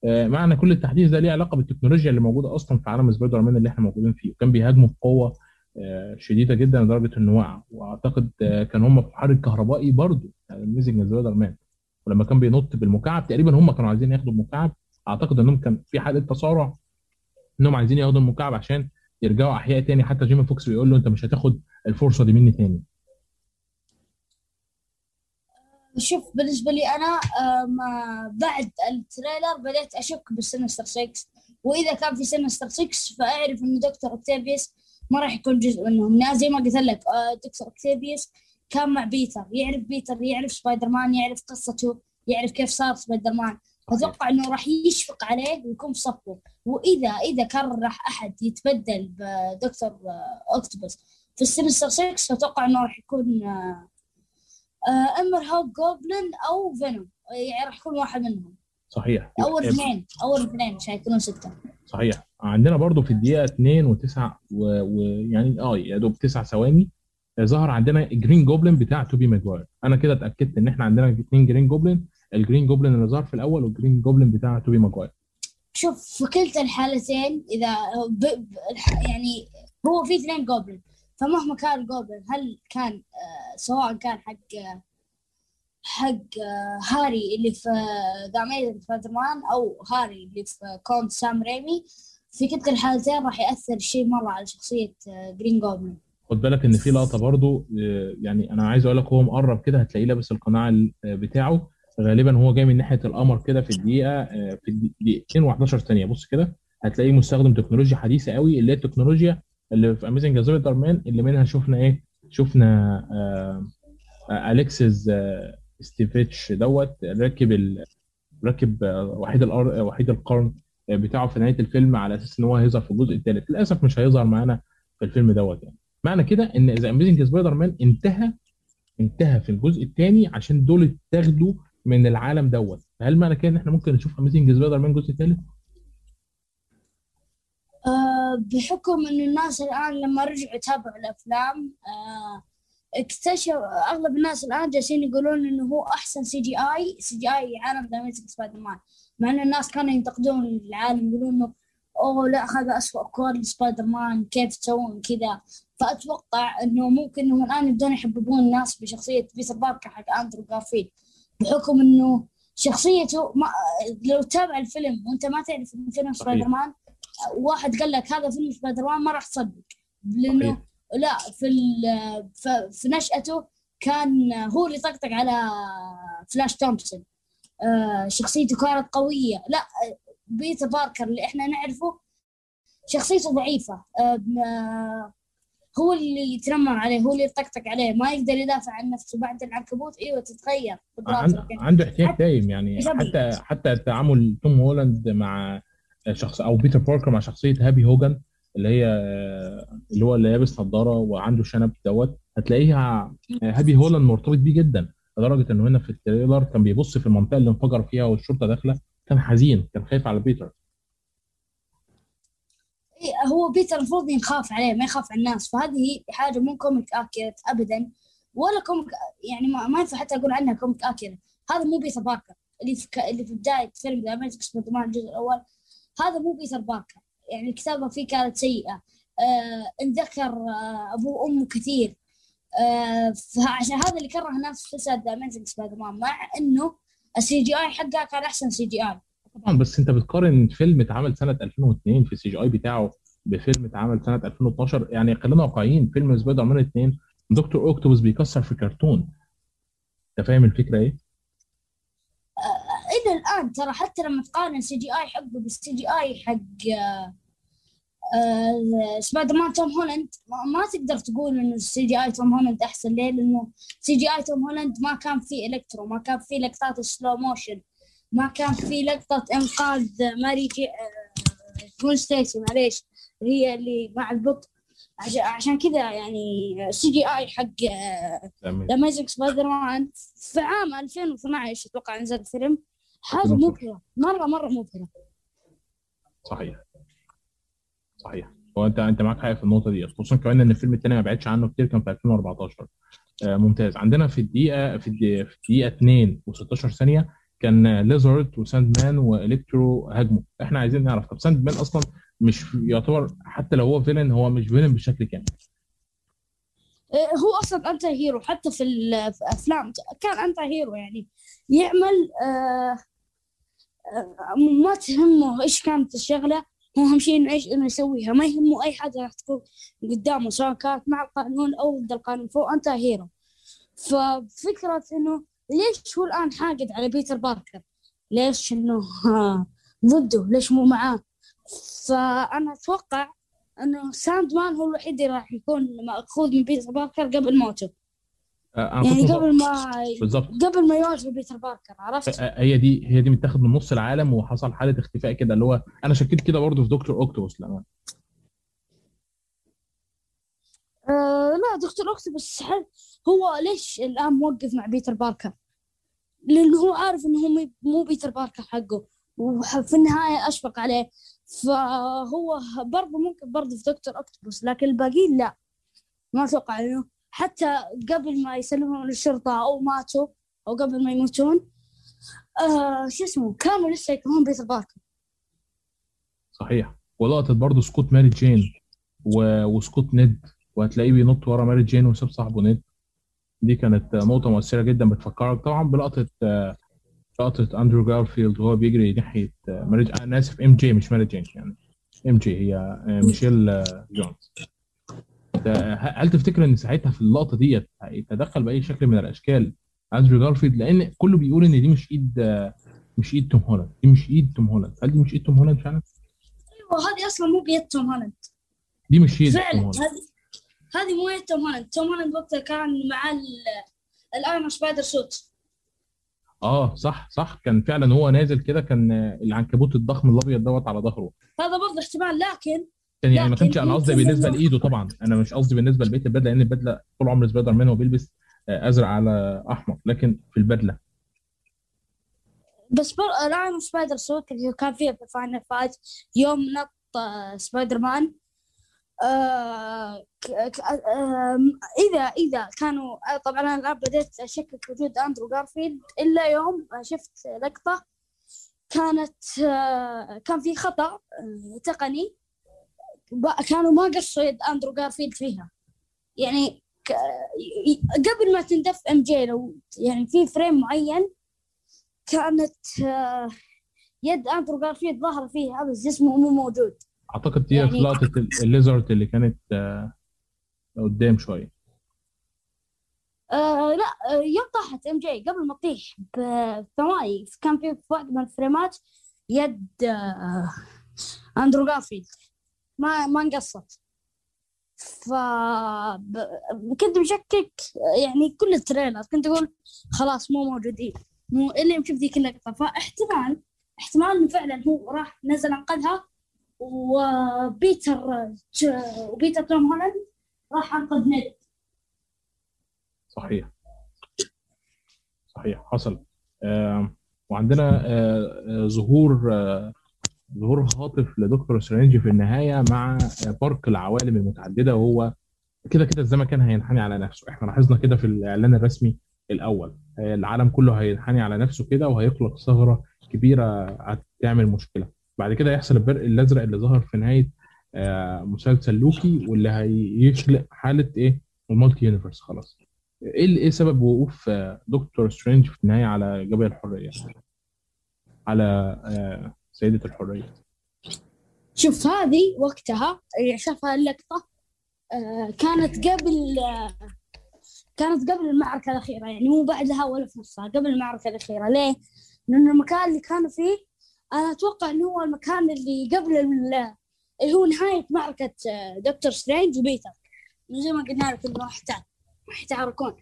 [0.04, 3.56] آه، معنى كل التحديث ده ليه علاقة بالتكنولوجيا اللي موجودة أصلا في عالم سبايدر مان
[3.56, 5.32] اللي إحنا موجودين فيه وكان بيهاجموا بقوة
[5.78, 7.62] آه، شديدة جدا لدرجة إنه وقع.
[7.70, 11.54] وأعتقد آه، كان هم في محرك كهربائي برضه يعني Amazing Spider-Man
[12.06, 14.72] ولما كان بينط بالمكعب تقريبا هم كانوا عايزين ياخدوا المكعب.
[15.08, 16.74] أعتقد إنهم كان في حالة تصارع
[17.60, 18.88] إنهم عايزين ياخدوا المكعب عشان
[19.22, 20.04] يرجعوا أحياء تاني.
[20.04, 22.82] حتى جيمي فوكس بيقول له أنت مش هتاخد الفرصة دي مني تاني.
[25.98, 31.12] شوف بالنسبة لي أنا آه، ما بعد ال trailer بديت أشك بال Sinister 6
[31.64, 34.68] وإذا كان في Sinister 6 فأعرف إنه دكتور أكتافيوس
[35.10, 36.18] ما راح يكون جزء منهم.
[36.18, 38.32] لأن زي ما قلت لك آه، دكتور أكتافيوس
[38.70, 39.44] كان مع بيتر.
[39.52, 43.58] يعرف بيتر يعرف سبايدر مان يعرف قصته يعرف كيف صار سبايدر مان
[43.88, 46.38] أتوقع إنه راح يشفق عليه ويكون في صفه.
[46.64, 50.98] وإذا إذا كان راح أحد يتبدل بدكتور آه، أوكتوبوس
[51.36, 53.88] في ال Sinister 6 فأتوقع إنه راح يكون آه،
[55.20, 57.08] اما Hobgoblin أو فينوم
[57.52, 58.54] يعني راح يكون واحد منهم.
[58.88, 59.32] صحيح.
[59.40, 61.50] اول اثنين اول اثنين مش حيكونوا ستة.
[61.86, 62.22] صحيح.
[62.40, 64.20] عندنا برضو في الدقيقة 2 و9
[64.52, 66.88] ويعني آه يا دوب 9 ثواني.
[67.38, 69.66] آه، ظهر عندنا Green Goblin بتاع توبي ماجواير.
[69.84, 71.98] أنا كده اتأكدت إن إحنا عندنا اثنين Green Goblin
[72.34, 75.10] ال Green Goblin اللي ظهر في الأول وال Green Goblin بتاع توبي ماجواير.
[75.72, 77.74] شوف في كلتا الحالتين إذا
[78.10, 78.18] ب...
[78.20, 78.46] ب...
[79.08, 79.48] يعني
[79.86, 80.87] هو في اثنين Goblin
[81.20, 84.82] فمهما كان ال Goblin هل كان آه، سواء كان حق آه،
[85.82, 87.68] حق آه، هاري اللي في
[88.34, 89.10] The Amazing Spider
[89.52, 91.84] أو هاري اللي في كون سام ريمي
[92.32, 94.92] في كلتا الحالتين راح يأثر شيء مرة على شخصية
[95.38, 97.66] Green Goblin خد بالك إن في لقطة برضو
[98.22, 101.70] يعني أنا عايز أقول لك هو مقرب كده هتلاقيه لابس القناع ال- بتاعه.
[102.00, 104.24] غالبا هو جاي من ناحية القمر كده في الدقيقة
[104.64, 106.06] في الدقيقتين و11 ثانية.
[106.06, 108.58] بص كده هتلاقيه مستخدم تكنولوجيا حديثة قوي.
[108.58, 113.66] اللي هي التكنولوجيا اللي في Amazing Spider-Man اللي منها شفنا إيه؟ شفنا آه
[114.32, 117.84] آه أليكسي آه سيتسيفيتش دوت راكب ال...
[118.44, 119.82] راكب آه، وحيد الأر...
[119.82, 120.52] وحيد القرن
[120.90, 123.98] آه، بتاعه في نهاية الفيلم على أساس إن هو هيظهر في الجزء الثالث للأسف مش
[123.98, 124.60] هيظهر معانا
[124.98, 125.76] في الفيلم دوت يعني.
[126.04, 128.32] معنى كده إن The Amazing Spider-Man انتهى
[129.00, 131.54] انتهى في الجزء الثاني عشان دول اتاخدوا
[131.86, 132.80] من العالم دوت.
[133.02, 135.38] هل معنى كده إن إحنا ممكن نشوف Amazing Spider-Man جزء ثالث؟
[138.36, 142.42] بحكم إن الناس الآن لما رجعوا يتابعوا الأفلام آه،
[142.94, 143.54] اكتشف
[143.92, 147.88] أغلب الناس الآن جالسين يقولون إنه هو أحسن سي جي اي سي جي اي عالم
[147.92, 148.78] The Amazing Spider-Man.
[149.18, 151.52] مع إن الناس كانوا ينتقدون العالم يقولون إنه
[152.00, 155.40] أوه لا هذا اسوء كور سبايدر مان كيف تسوون كذا؟
[155.80, 160.88] فأتوقع إنه ممكن انهم الآن يبدون يحببون الناس بشخصية بيتر باركر حق أندرو جارفيلد.
[161.40, 163.46] بحكم إنه شخصيته ما
[164.04, 166.12] لو تابع الفيلم وأنت ما تعرف إنه فيلم.
[166.12, 166.72] سبايدر مان
[167.36, 169.64] واحد قال لك هذا فيلم سبايدر مان ما راح تصدق.
[170.16, 170.62] لأنه صحيح.
[170.94, 171.48] لا في
[172.72, 173.44] في نشأته
[173.80, 175.50] كان هو اللي طقطق على
[176.34, 177.04] فلاش تومسون
[177.62, 179.42] آه، شخصيته كانت قوية.
[179.48, 179.66] لا
[180.26, 182.00] بيتر باركر اللي إحنا نعرفه
[182.86, 183.84] شخصيته ضعيفة.
[184.00, 185.12] آه،
[185.78, 187.92] هو اللي يتنمر عليه هو اللي يطقطق عليه.
[187.92, 189.98] ما يقدر يدافع عن نفسه بعد العنكبوت.
[189.98, 190.76] إيوه تتغير.
[191.60, 192.80] عنده احتياج دايم يعني.
[192.84, 195.62] حتى حتى تعامل توم هولاند مع
[196.12, 198.20] شخص أو بيتر باركر مع شخصية هابي هوجن
[198.56, 198.86] اللي هي
[199.92, 202.18] اللي هو اللي لابس نظارة وعنده شنب دوت.
[202.38, 207.06] هتلاقيها هابي هولاند مرتبط بيه جدا لدرجة إنه هنا في ال trailer كان بيبص في
[207.06, 208.80] المنطقة اللي انفجر فيها والشرطة داخلة.
[209.06, 210.50] كان حزين كان خايف على بيتر.
[213.02, 215.50] إيه، هو بيتر المفروض ينخاف عليه ما يخاف على الناس.
[215.50, 217.90] فهذه حاجة مو comic accurate ابدا
[218.34, 218.86] ولا comic
[219.30, 221.18] يعني ما, ينفع حتى أقول عنها comic accurate
[221.50, 222.34] هذا مو بيتر باركر.
[222.62, 222.88] اللي في.
[223.10, 225.40] اللي في بداية فيلم The Amazing Spider-Man الجزء الأول
[226.00, 227.00] هذا مو بيتر باركر.
[227.32, 228.82] يعني الكتابة فيه كانت سيئة.
[229.20, 231.94] آه انذكر آه ابوه وامه كثير.
[232.60, 236.74] آه فعشان هذا اللي كره سلسلة The Amazing Spider-Man مع إنه
[237.18, 239.00] ال CGI حقها كان أحسن CGI
[239.34, 242.92] طبعا بس أنت بتقارن فيلم اتعمل سنة 2002 في ال CGI بتاعه
[243.26, 246.98] بفيلم اتعمل سنة 2012 يعني خلينا واقعيين فيلم سبايدر مان 2
[247.30, 249.12] دكتور اوكتوبس بيكسر في كرتون.
[250.18, 250.96] أنت فاهم الفكرة إيه؟
[253.38, 257.14] الان ترى حتى لما تقارن CGI حقه بال CGI حق آه،
[258.14, 260.08] آه، سبايدر مان توم هولاند.
[260.28, 262.94] ما, ما تقدر تقول إنه ال CGI توم هولاند أحسن.
[262.94, 263.48] ليه؟ لأنه
[263.80, 267.60] CGI توم هولاند ما كان فيه إلكترو ما كان فيه لقطات slow motion
[268.12, 269.88] ما كان فيه لقطة إنقاذ
[270.22, 272.40] ماري جي آه، جوين ستيسي.
[272.48, 272.84] معليش
[273.22, 274.48] هي اللي مع البطء.
[275.20, 277.62] عشان كذا يعني CGI حق
[278.44, 279.90] The Amazing Spider-Man
[280.32, 282.58] في عام 2012 أتوقع نزل الفيلم
[283.02, 283.66] حاجة 2012.
[283.66, 283.80] مبهرة.
[283.96, 284.88] مرة مرة مبهرة.
[286.24, 286.56] صحيح.
[287.96, 288.30] صحيح.
[288.58, 291.28] هو أنت أنت معاك حق في النقطة دي خصوصا كمان إن الفيلم الثاني ما بعدش
[291.28, 292.66] عنه كتير كان في 2014
[293.26, 293.76] آه ممتاز.
[293.76, 297.08] عندنا في الدقيقة في الدقيقه, في الدقيقة 2 و16 ثانية
[297.40, 300.22] كان ليزرد وساند مان والكترو هاجموا.
[300.42, 301.82] إحنا عايزين نعرف طب ساند مان أصلا
[302.20, 305.24] مش يعتبر حتى لو هو villain هو مش villain بشكل كامل.
[306.94, 311.06] إيه، هو أصلا anti hero حتى في الافلام كان anti hero يعني.
[311.48, 312.76] يعمل آه آه،
[314.62, 316.44] ما تهمه إيش كانت الشغلة.
[316.78, 318.12] هو اهم شيء إنه إيش إنه يسويها.
[318.12, 319.40] ما يهمه أي حاجة راح تكون
[319.82, 322.28] قدامه سواء كانت مع القانون أو ضد القانون.
[322.28, 323.08] فهو anti hero.
[323.76, 327.60] ففكرة إنه ليش هو الآن حاقد على بيتر باركر؟
[328.10, 328.80] ليش إنه
[329.86, 331.00] ضده؟ ليش مو معاه؟
[331.86, 333.08] فأنا أتوقع
[333.62, 337.70] إنه ساند مان هو الوحيد اللي راح يكون مأخوذ من بيتر باركر قبل موته.
[338.58, 342.86] أنا يعني كنت قبل ما بالظبط قبل ما يواجه بيتر باركر عرفت؟ آه، هي دي
[342.86, 346.38] هي دي متاخد من نص العالم وحصل حالة اختفاء كده اللي هو أنا شكيت كده
[346.38, 347.64] برضه في دكتور اوكتوبس لما
[350.88, 352.66] آه لا دكتور اوكتوبس هل
[353.08, 355.32] هو ليش الآن موقف مع بيتر باركر؟
[356.28, 358.84] لأنه هو عارف إنه هو مو بيتر باركر حقه
[359.16, 360.90] وفي النهاية أشفق عليه.
[361.44, 365.36] فهو برضه ممكن برضه في دكتور اوكتوبس لكن الباقيين لا.
[366.12, 367.56] ما أتوقع إنه حتى
[367.88, 370.06] قبل ما يسلمهم للشرطة أو ماتوا
[370.48, 371.50] أو قبل ما يموتون
[372.40, 374.80] آه شو اسمه كانوا لسه يكرهون بيتر باركر
[376.32, 376.74] صحيح.
[376.98, 378.52] ولقطه برضه سكوت ماري جين
[379.04, 379.44] و...
[379.44, 382.62] وسكوت نيد وهتلاقيه بينط ورا ماري جين وساب صاحبه نيد.
[383.42, 385.40] دي كانت نقطة مؤثرة جدا بتفكرك.
[385.44, 386.56] طبعا بلقطة آه،
[387.20, 391.04] لقطة أندرو جارفيلد وهو بيجري ناحية آه، ماري ج- أنا آسف إم جي مش ماري
[391.04, 391.56] جين يعني.
[392.08, 394.32] إم جي هي آه، ميشيل آه، جونز.
[395.80, 399.52] هل تفتكر ان ساعتها في اللقطة ديت هيتدخل بأي شكل من الأشكال
[399.94, 402.20] اندرو جارفيلد؟ لأن كله بيقول إن دي مش إيد
[402.98, 403.70] مش إيد توم هولاند.
[403.82, 404.78] دي مش إيد توم هولاند.
[404.82, 405.82] هل دي مش إيد توم هولاند فعلا؟
[406.72, 408.12] وهذه أصلا مو بيد توم هولاند.
[408.90, 409.76] دي مش إيد توم فعلا هولاند.
[409.76, 410.08] هذه
[410.74, 411.68] هذه مو يد توم هولاند.
[411.68, 413.02] توم هولاند وقتها كان مع
[414.14, 415.30] ال Iron Spider suit.
[416.42, 417.40] آه صح صح.
[417.44, 421.10] كان فعلا هو نازل كده كان العنكبوت الضخم الأبيض دوت على ظهره.
[421.40, 422.66] هذا برضه احتمال لكن
[423.02, 424.88] يعني ما كانش أنا قصدي يمكن بالنسبة لإيده طبعا.
[425.02, 428.12] أنا مش قصدي بالنسبة لبيت البدلة لأن البدلة طول عمر سبايدر مان هو بيلبس
[428.48, 430.78] آه، أزرق على أحمر لكن في البدلة.
[432.70, 433.04] بس بر...
[433.26, 434.24] ال Iron Spider suit
[434.58, 435.76] كان فيها في ال final fight
[436.16, 438.14] يوم نط آه، سبايدر مان.
[439.02, 440.04] آه...
[440.96, 441.38] آه...
[441.90, 447.12] إذا إذا كانوا آه، طبعا أنا الآن بديت أشكك وجود أندرو جارفيلد إلا يوم شفت
[447.42, 447.84] لقطة
[448.70, 450.18] كانت آه...
[450.24, 450.98] كان في خطأ
[451.64, 452.17] تقني.
[453.48, 455.50] كانوا ما قصوا يد أندرو جارفيلد فيها.
[456.16, 456.92] يعني ك...
[457.96, 461.08] قبل ما تندف إم جي لو يعني في frame معين
[462.06, 463.28] كانت آه،
[464.02, 466.74] يد أندرو جارفيلد ظاهر فيها بس جسمه مو موجود.
[467.14, 469.92] أعتقد دي يعني- لقطه ال- ال Lizard اللي كانت آه،
[470.76, 471.50] قدام شوية
[473.32, 478.10] آه لا آه يوم طاحت إم جي قبل ما تطيح بثواني كان في في واحد
[478.12, 478.76] من الفريمات
[479.28, 480.50] يد آه
[481.38, 482.06] أندرو جارفيلد.
[482.78, 483.80] ما ما انقصت.
[484.76, 485.08] ف
[486.80, 487.52] كنت مشكك
[488.02, 489.52] يعني كل التريلر كنت أقول
[489.92, 490.92] خلاص مو موجودين
[491.28, 492.52] مو اللي مشوف ذيك اللقطة.
[492.52, 493.40] فاحتمال
[493.80, 496.04] احتمال إنه فعلا هو راح نزل أنقذها
[496.60, 498.00] وبيتر
[499.10, 499.94] وبيتر توم هولاند
[500.52, 501.34] راح أنقذ نيد.
[503.08, 503.48] صحيح.
[505.26, 506.04] صحيح حصل.
[506.42, 506.94] آه،
[507.30, 509.72] وعندنا آه، ظهور آه،
[510.34, 512.92] ظهور خاطف لدكتور سترينج في النهاية مع
[513.26, 515.14] آه، بارك العوالم المتعددة وهو
[515.70, 517.28] كده كده الزمن كان هينحني على نفسه.
[517.32, 518.96] إحنا لاحظنا كده في الإعلان الرسمي
[519.30, 524.88] الأول آه، العالم كله هينحني على نفسه كده وهيخلق ثغرة كبيرة هتعمل مشكلة.
[525.18, 527.30] بعد كده يحصل البرق الأزرق اللي ظهر في نهاية
[527.74, 532.20] آه، مسلسل لوكي واللي هيخلق حالة إيه؟ ال multi universe.
[532.20, 532.58] خلاص.
[533.02, 536.90] إيه إيه سبب وقوف آه، دكتور سترينج في النهاية على جبل الحرية؟
[538.26, 540.34] على سيدة الحرية.
[541.54, 544.28] شوف هذه وقتها اللي شافها اللقطة
[544.92, 546.76] آه، كانت قبل آه،
[547.76, 551.48] كانت قبل المعركة الأخيرة يعني مو بعدها ولا في نصها قبل المعركة الأخيرة.
[551.48, 551.74] ليه؟
[552.28, 553.56] لأن المكان اللي كانوا فيه
[554.12, 556.74] أنا أتوقع إنه هو المكان اللي قبل ال-
[557.22, 559.90] اللي هو نهاية معركة آه، دكتور سترينج وبيتر.
[560.50, 561.60] زي ما قلنا لك إنه راح
[562.28, 562.96] راح يتعاركون.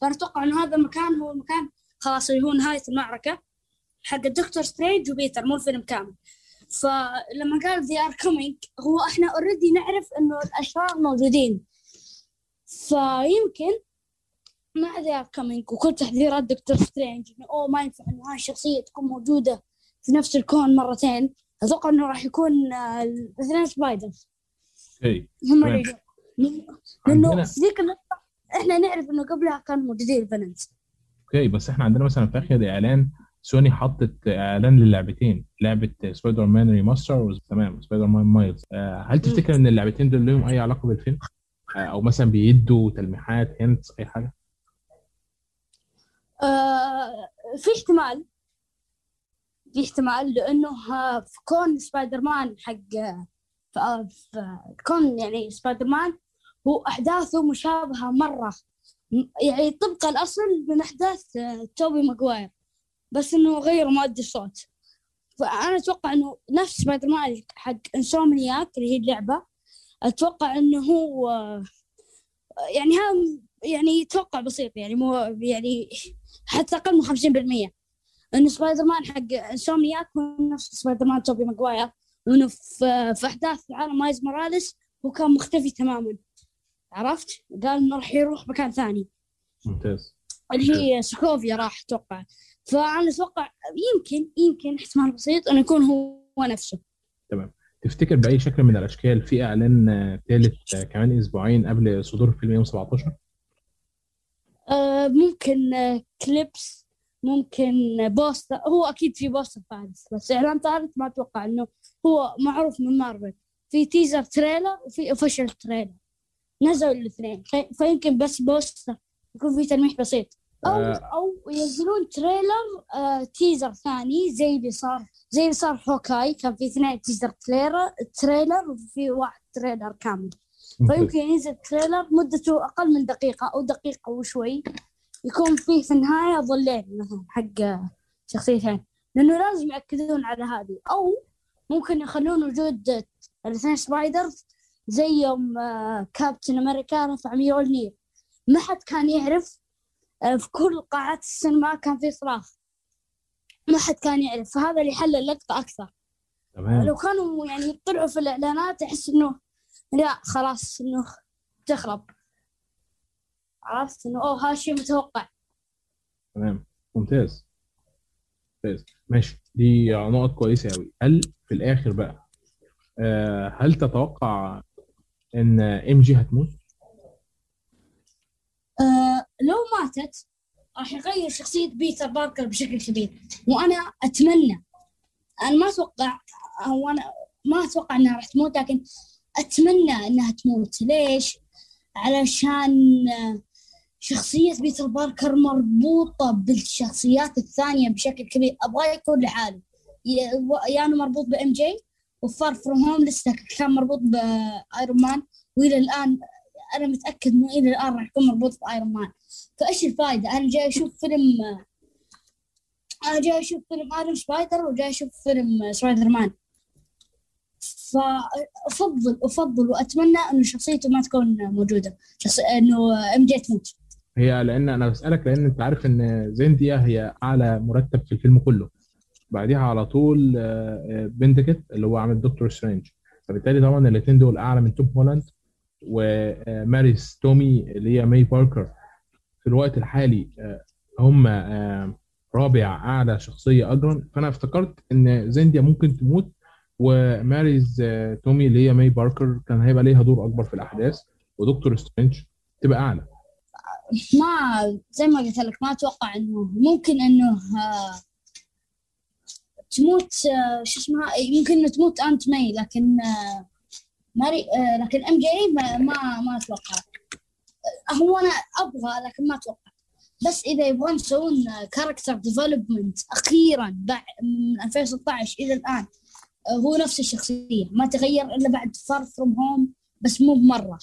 [0.00, 3.38] فأنا أتوقع إنه هذا المكان هو المكان خلاص اللي هو نهاية المعركة.
[4.02, 6.14] حق دكتور سترينج وبيتر مو الفيلم كامل
[6.80, 11.60] فلما قال they are coming هو إحنا already نعرف إنه الأشرار موجودين.
[12.66, 13.72] فيمكن
[14.76, 18.80] مع they are coming وكل تحذيرات دكتور سترينج إنه أوه ما ينفع إنه هاي الشخصية
[18.86, 19.62] تكون موجودة
[20.02, 21.34] في نفس الكون مرتين.
[21.62, 24.28] أتوقع إنه راح يكون الاثنين Spiders
[25.04, 25.82] okay هم
[27.06, 28.22] لأنه في ذيك اللقطه
[28.60, 30.70] إحنا نعرف إنه قبلها كانوا موجودين ال villains
[31.22, 33.10] okay بس إحنا عندنا مثلا في آخر إعلان
[33.42, 38.64] سوني حطت إعلان للعبتين لعبة سبايدر مان remaster تمام سبايدر مان مايلز
[39.06, 41.18] هل تفتكر إن اللعبتين دول لهم أي علاقة بالفيلم؟
[41.76, 44.32] آه، أو مثلا بيدوا تلميحات hint أي حاجة؟
[46.42, 48.24] آه في احتمال.
[49.72, 50.70] في احتمال لأنه
[51.20, 52.72] في كون سبايدر مان حق
[54.08, 56.18] في كون يعني سبايدر مان
[56.66, 58.52] هو أحداثه مشابهة مرة.
[59.42, 62.50] يعني طبق الأصل من أحداث آه، توبي ماجواير
[63.12, 64.58] بس إنه غيروا مؤدي الصوت.
[65.38, 69.42] فأنا أتوقع إنه نفس سبايدر مان حق انسومنياك اللي هي اللعبة.
[70.02, 71.30] أتوقع إنه هو
[72.74, 75.88] يعني هذا يعني توقع بسيط يعني مو يعني
[76.46, 77.70] حتى أقل من 50%
[78.34, 81.90] إنه سبايدر مان حق انسومنياك هو نفس سبايدر مان توبي ماجواير
[82.26, 86.16] وانه في, في أحداث عالم مايلز موراليس هو كان مختفي تماما.
[86.92, 89.08] عرفت؟ قال إنه راح يروح مكان ثاني.
[89.66, 90.14] ممتاز.
[90.52, 92.24] اللي هي سوكوفيا راح أتوقع.
[92.64, 93.48] فأنا أتوقع
[93.94, 96.78] يمكن يمكن احتمال بسيط إنه يكون هو نفسه.
[97.82, 99.86] تفتكر بأي شكل من الأشكال في إعلان
[100.28, 103.12] ثالث كمان أسبوعين قبل صدور الفيلم يوم 17
[104.70, 105.70] آه ممكن
[106.26, 106.86] clips
[107.22, 107.72] ممكن
[108.08, 111.68] poster هو أكيد في poster ثالث بس إعلان ثالث ما أتوقع إنه
[112.06, 113.32] هو معروف من مارفل.
[113.70, 115.90] في teaser trailer وفي official trailer
[116.62, 117.42] نزلوا الاثنين.
[117.46, 118.96] في- فيمكن بس poster
[119.34, 120.38] يكون في تلميح بسيط.
[120.66, 121.10] أو آه.
[121.12, 126.66] أو ينزلون trailer آه teaser ثاني زي اللي صار زي اللي صار Hawkeye كان في
[126.66, 130.30] اثنين teaser trailer trailer وفي واحد trailer كامل.
[130.78, 134.62] فيمكن ينزل trailer مدته أقل من دقيقة أو دقيقة وشوي.
[135.24, 137.80] يكون فيه في النهاية ظلين مثلا حق
[138.26, 138.84] شخصيتين.
[139.14, 140.78] لأنه لازم يأكدون على هذه.
[140.90, 141.24] أو
[141.70, 143.04] ممكن يخلون وجود
[143.46, 144.46] الاثنين Spiders
[144.88, 147.94] زي يوم آه، Captain America رفع Mjolnir
[148.48, 149.61] ما حد كان يعرف آه،
[150.22, 152.54] في كل قاعات السينما كان في صراخ
[153.68, 154.50] ما حد كان يعرف.
[154.54, 155.92] فهذا اللي حل اللقطة أكثر.
[156.54, 156.82] تمام.
[156.82, 159.40] لو كانوا يعني يطلعوا في الإعلانات أحس إنه
[159.92, 161.04] لا خلاص إنه
[161.66, 162.04] تخرب.
[163.62, 165.28] عرفت إنه أوه هذا شيء متوقع.
[166.34, 166.64] تمام.
[166.94, 167.46] ممتاز.
[168.64, 168.84] ممتاز.
[169.08, 169.42] ماشي.
[169.54, 172.28] دي نقط كويسة قوي هل في الآخر بقى
[172.98, 174.62] آه، هل تتوقع
[175.34, 176.48] إن MJ هتموت؟
[178.80, 179.11] آه
[179.42, 180.26] لو ماتت
[180.78, 183.10] راح يغير شخصية بيتر باركر بشكل كبير.
[183.46, 184.64] وأنا أتمنى.
[185.42, 186.18] أنا ما أتوقع
[186.66, 187.12] أو أنا
[187.44, 188.84] ما أتوقع إنها راح تموت لكن
[189.38, 190.82] أتمنى إنها تموت.
[190.82, 191.38] ليش؟
[191.96, 193.04] علشان
[194.00, 198.56] شخصية بيتر باركر مربوطة بالشخصيات الثانية بشكل كبير.
[198.62, 199.60] أبغى يكون لحاله.
[200.04, 200.30] يا
[200.68, 201.76] يعني مربوط ب MJ
[202.22, 205.22] و Far From Home لسه كان مربوط ب Iron Man.
[205.56, 206.18] وإلى الآن
[206.76, 209.12] أنا متأكد إنه إلى الآن راح يكون مربوط ب Iron Man.
[209.60, 211.20] فايش الفائده أنا جاي أشوف فيلم
[213.06, 216.30] أنا جاي أشوف فيلم Iron Spider وجاي أشوف فيلم سبايدر مان
[217.92, 222.38] فأفضل أفضل وأتمنى إنه شخصيته ما تكون موجودة شخص...
[222.40, 222.76] إنه
[223.16, 223.74] MJ تموت.
[224.16, 228.68] هي لأن أنا بسألك لأن أنت عارف إن زيندايا هي أعلى مرتب في الفيلم كله.
[229.30, 230.32] بعديها على طول
[231.08, 232.88] بندكت آه، اللي هو عامل Doctor Strange
[233.28, 235.22] فبالتالي طبعا الاثنين دول أعلى من توم هولاند
[235.82, 238.68] وماريسا تومي اللي هي ماي باركر
[239.42, 240.60] في الوقت الحالي آه،
[240.98, 241.94] هم آه،
[242.34, 246.32] رابع أعلى شخصية أجرا فأنا افتكرت إن زيندايا ممكن تموت
[246.78, 247.82] وماريسا
[248.24, 251.00] تومي اللي هي ماي باركر كان هيبقى ليها دور أكبر في الأحداث
[251.38, 252.22] و Doctor Strange
[252.60, 253.06] تبقى أعلى.
[254.14, 257.38] ما زي ما قلت لك ما أتوقع إنه ممكن إنه
[259.70, 263.46] تموت آه، شو اسمها؟ يمكن تموت Aunt May لكن آه،
[264.14, 266.91] ماري آه، لكن MJ ما ما, ما أتوقع.
[268.02, 269.72] هو أنا أبغى لكن ما أتوقع.
[270.28, 271.34] بس إذا يبغون يسوون
[271.72, 275.86] character development أخيرا بعد من 2016 إلى الآن
[276.64, 277.68] هو نفس الشخصية.
[277.72, 280.78] ما تغير إلا بعد Far From Home بس مو بمرة.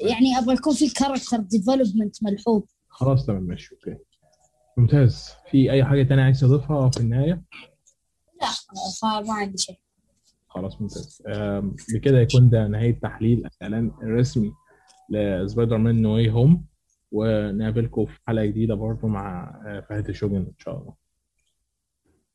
[0.00, 2.62] يعني أبغى يكون في character development ملحوظ.
[2.88, 3.96] خلاص تمام ماشي okay.
[4.76, 5.28] ممتاز.
[5.50, 7.42] في أي حاجة تانية عايز تضيفها في النهاية؟
[8.40, 9.78] لا ما عندي شيء.
[10.48, 11.22] خلاص ممتاز.
[11.94, 14.52] بكده يكون ده نهاية تحليل الإعلان الرسمي.
[15.12, 16.66] ل Spider-Man No Way Home
[17.12, 21.01] ونقابلكم في حلقة جديدة برضه مع آه، فهد الشوجن إن شاء الله.